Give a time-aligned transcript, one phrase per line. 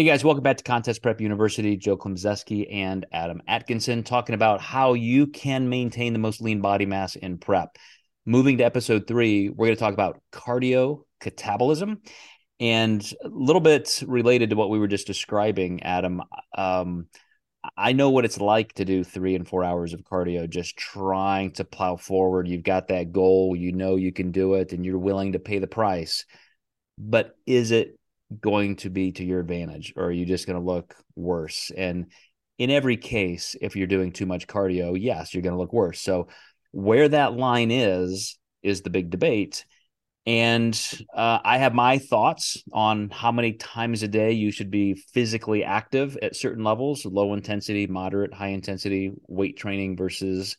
[0.00, 1.76] Hey guys, welcome back to Contest Prep University.
[1.76, 6.86] Joe Klemczewski and Adam Atkinson talking about how you can maintain the most lean body
[6.86, 7.76] mass in prep.
[8.24, 11.98] Moving to episode three, we're going to talk about cardio catabolism
[12.58, 16.22] and a little bit related to what we were just describing, Adam.
[16.56, 17.08] Um,
[17.76, 21.50] I know what it's like to do three and four hours of cardio, just trying
[21.56, 22.48] to plow forward.
[22.48, 25.58] You've got that goal, you know you can do it, and you're willing to pay
[25.58, 26.24] the price.
[26.96, 27.99] But is it
[28.40, 31.70] going to be to your advantage or are you just going to look worse?
[31.76, 32.06] And
[32.58, 36.00] in every case if you're doing too much cardio yes you're going to look worse.
[36.00, 36.28] So
[36.72, 39.64] where that line is is the big debate.
[40.26, 40.78] And
[41.14, 45.64] uh, i have my thoughts on how many times a day you should be physically
[45.64, 50.56] active at certain levels low intensity moderate high intensity weight training versus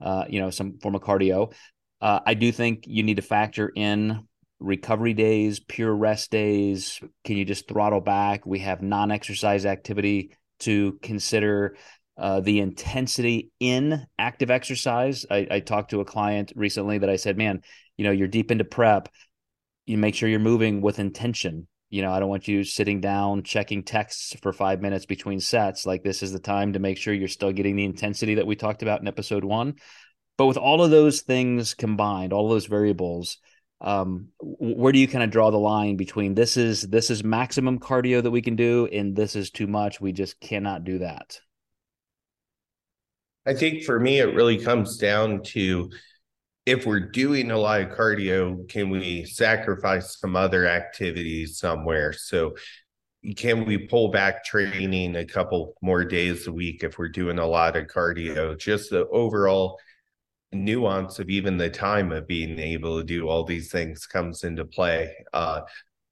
[0.00, 1.52] uh, you know some form of cardio.
[2.00, 4.27] Uh, i do think you need to factor in
[4.60, 7.00] recovery days, pure rest days?
[7.24, 8.46] Can you just throttle back?
[8.46, 11.76] We have non exercise activity to consider.
[12.20, 15.24] Uh, the intensity in active exercise.
[15.30, 17.62] I, I talked to a client recently that I said, man,
[17.96, 19.08] you know, you're deep into prep.
[19.86, 21.68] You make sure you're moving with intention.
[21.90, 25.86] You know, I don't want you sitting down checking texts for five minutes between sets.
[25.86, 28.56] Like this is the time to make sure you're still getting the intensity that we
[28.56, 29.74] talked about in episode one.
[30.36, 33.38] But with all of those things combined, all those variables,
[33.80, 37.78] um, where do you kind of draw the line between this is this is maximum
[37.78, 41.40] cardio that we can do and this is too much we just cannot do that?
[43.46, 45.90] I think for me it really comes down to
[46.66, 52.12] if we're doing a lot of cardio can we sacrifice some other activities somewhere?
[52.12, 52.56] So
[53.36, 57.46] can we pull back training a couple more days a week if we're doing a
[57.46, 58.58] lot of cardio?
[58.58, 59.78] Just the overall
[60.52, 64.64] nuance of even the time of being able to do all these things comes into
[64.64, 65.14] play.
[65.32, 65.62] Uh,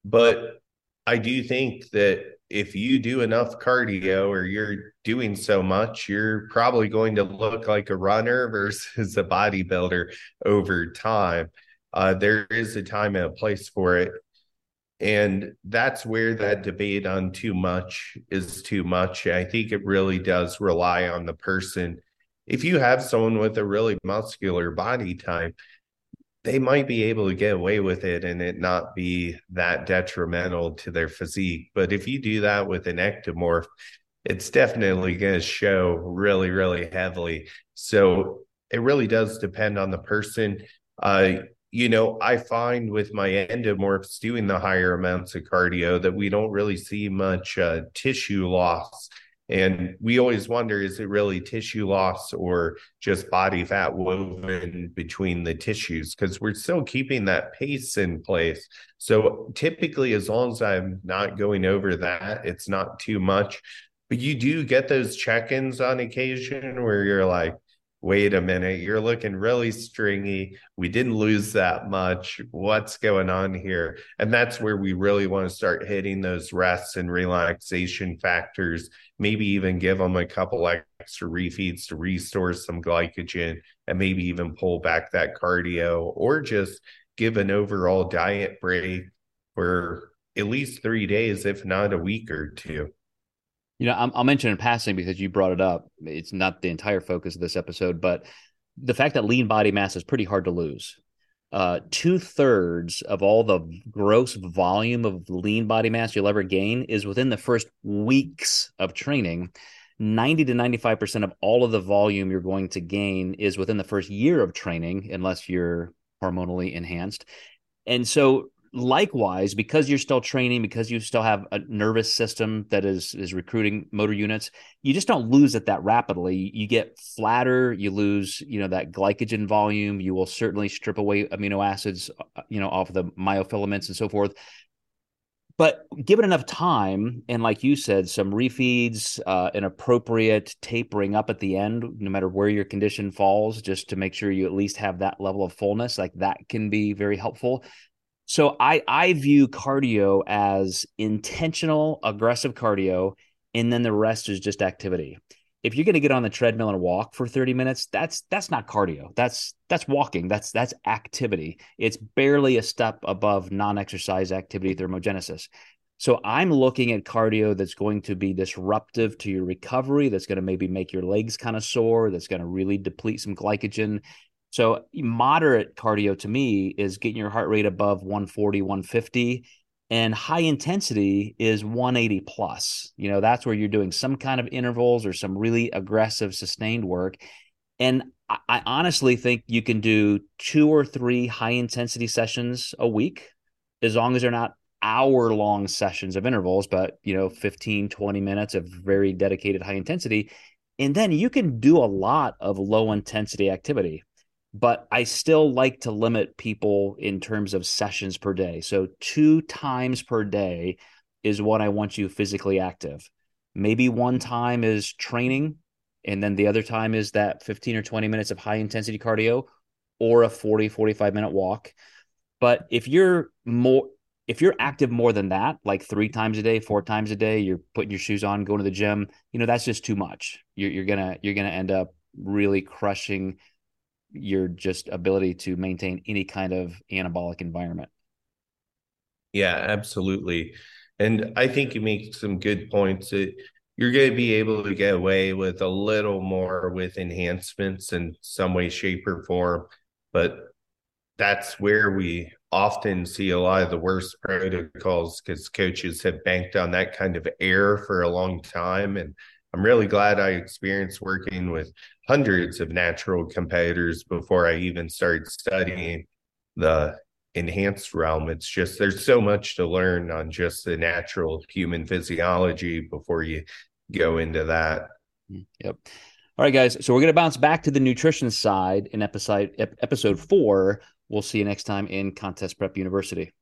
[0.05, 0.61] but
[1.07, 6.49] I do think that if you do enough cardio or you're doing so much, you're
[6.49, 10.13] probably going to look like a runner versus a bodybuilder
[10.45, 11.51] over time.
[11.93, 14.13] Uh, there is a time and a place for it.
[14.99, 19.27] And that's where that debate on too much is too much.
[19.27, 22.01] I think it really does rely on the person
[22.47, 25.55] if you have someone with a really muscular body type,
[26.45, 30.75] they might be able to get away with it and it not be that detrimental
[30.75, 31.71] to their physique.
[31.75, 33.67] But if you do that with an ectomorph,
[34.25, 37.49] it's definitely going to show really, really heavily.
[37.75, 40.59] So it really does depend on the person.
[41.03, 41.33] Uh,
[41.73, 46.29] you know, I find with my endomorphs doing the higher amounts of cardio that we
[46.29, 49.11] don't really see much uh, tissue loss
[49.49, 55.45] and we always wonder is it really tissue loss or just body fat woven between
[55.45, 56.15] the tissues?
[56.15, 58.67] Because we're still keeping that pace in place.
[58.99, 63.63] So typically, as long as I'm not going over that, it's not too much.
[64.09, 67.55] But you do get those check ins on occasion where you're like,
[68.07, 70.57] wait a minute, you're looking really stringy.
[70.77, 72.41] We didn't lose that much.
[72.53, 73.99] What's going on here?
[74.21, 79.45] And that's where we really want to start hitting those rests and relaxation factors, maybe
[79.49, 80.69] even give them a couple
[81.01, 83.57] extra refeeds to restore some glycogen
[83.89, 86.81] and maybe even pull back that cardio or just
[87.17, 89.03] give an overall diet break
[89.57, 92.89] for at least three days, if not a week or two.
[93.79, 95.89] You know, I'll, I'll mention in passing because you brought it up.
[96.01, 98.27] It's not the entire focus of this episode, but
[98.77, 100.97] the fact that lean body mass is pretty hard to lose.
[101.53, 103.61] Uh, two thirds of all the
[103.91, 108.95] gross volume of lean body mass you'll ever gain is within the first weeks of
[108.95, 109.51] training.
[109.99, 113.85] 90 to 95% of all of the volume you're going to gain is within the
[113.85, 117.25] first year of training, unless you're hormonally enhanced.
[117.87, 122.85] And so likewise because you're still training because you still have a nervous system that
[122.85, 124.51] is is recruiting motor units
[124.87, 126.53] you just don't lose it that rapidly.
[126.55, 130.01] You get flatter you lose you know that glycogen volume.
[130.01, 134.09] You will certainly strip away amino acids uh, you know off the myofilaments and so
[134.09, 134.35] forth.
[135.59, 141.31] But given enough time and like you said some refeeds uh, an appropriate tapering up
[141.31, 144.53] at the end no matter where your condition falls just to make sure you at
[144.53, 147.65] least have that level of fullness like that can be very helpful
[148.27, 153.15] so I I view cardio as intentional aggressive cardio
[153.55, 155.19] and then the rest is just activity.
[155.63, 158.51] If you're going to get on the treadmill and walk for 30 minutes, that's that's
[158.51, 159.15] not cardio.
[159.17, 160.29] That's that's walking.
[160.29, 161.59] That's that's activity.
[161.79, 165.49] It's barely a step above non-exercise activity thermogenesis.
[165.99, 170.37] So I'm looking at cardio that's going to be disruptive to your recovery, that's going
[170.37, 174.03] to maybe make your legs kind of sore, that's going to really deplete some glycogen
[174.57, 179.45] so moderate cardio to me is getting your heart rate above 140, 150
[179.91, 182.91] and high intensity is 180 plus.
[182.97, 186.87] You know that's where you're doing some kind of intervals or some really aggressive sustained
[186.87, 187.17] work.
[187.79, 193.29] And I, honestly think you can do two or three high intensity sessions a week
[193.83, 198.21] as long as they're not hour long sessions of intervals but you know 15 20
[198.23, 200.31] minutes of very dedicated high intensity.
[200.79, 204.03] And then you can do a lot of low intensity activity
[204.55, 208.61] but I still like to limit people in terms of sessions per day.
[208.61, 210.79] So, two times per day
[211.23, 213.09] is what I want you physically active.
[213.55, 215.57] Maybe one time is training,
[216.05, 219.45] and then the other time is that 15 or 20 minutes of high intensity cardio
[219.99, 221.73] or a 40, 45 minute walk.
[222.41, 223.89] But if you're more,
[224.27, 227.39] if you're active more than that, like three times a day, four times a day,
[227.41, 230.39] you're putting your shoes on, going to the gym, you know, that's just too much.
[230.55, 233.39] You're, you're gonna, you're gonna end up really crushing
[234.17, 237.91] your just ability to maintain any kind of anabolic environment.
[239.33, 240.55] Yeah, absolutely.
[240.99, 243.35] And I think you make some good points that
[243.77, 248.17] you're going to be able to get away with a little more with enhancements in
[248.23, 249.67] some way, shape, or form.
[250.13, 250.39] But
[251.19, 256.57] that's where we often see a lot of the worst protocols because coaches have banked
[256.57, 258.97] on that kind of error for a long time.
[258.97, 259.15] And
[259.57, 261.73] I'm really glad I experienced working with
[262.07, 266.05] hundreds of natural competitors before I even started studying
[266.57, 266.99] the
[267.35, 268.29] enhanced realm.
[268.29, 273.45] It's just there's so much to learn on just the natural human physiology before you
[273.91, 274.89] go into that.
[275.31, 275.47] Yep.
[275.65, 276.85] All right, guys.
[276.85, 280.83] So we're going to bounce back to the nutrition side in episode episode four.
[281.09, 283.33] We'll see you next time in Contest Prep University.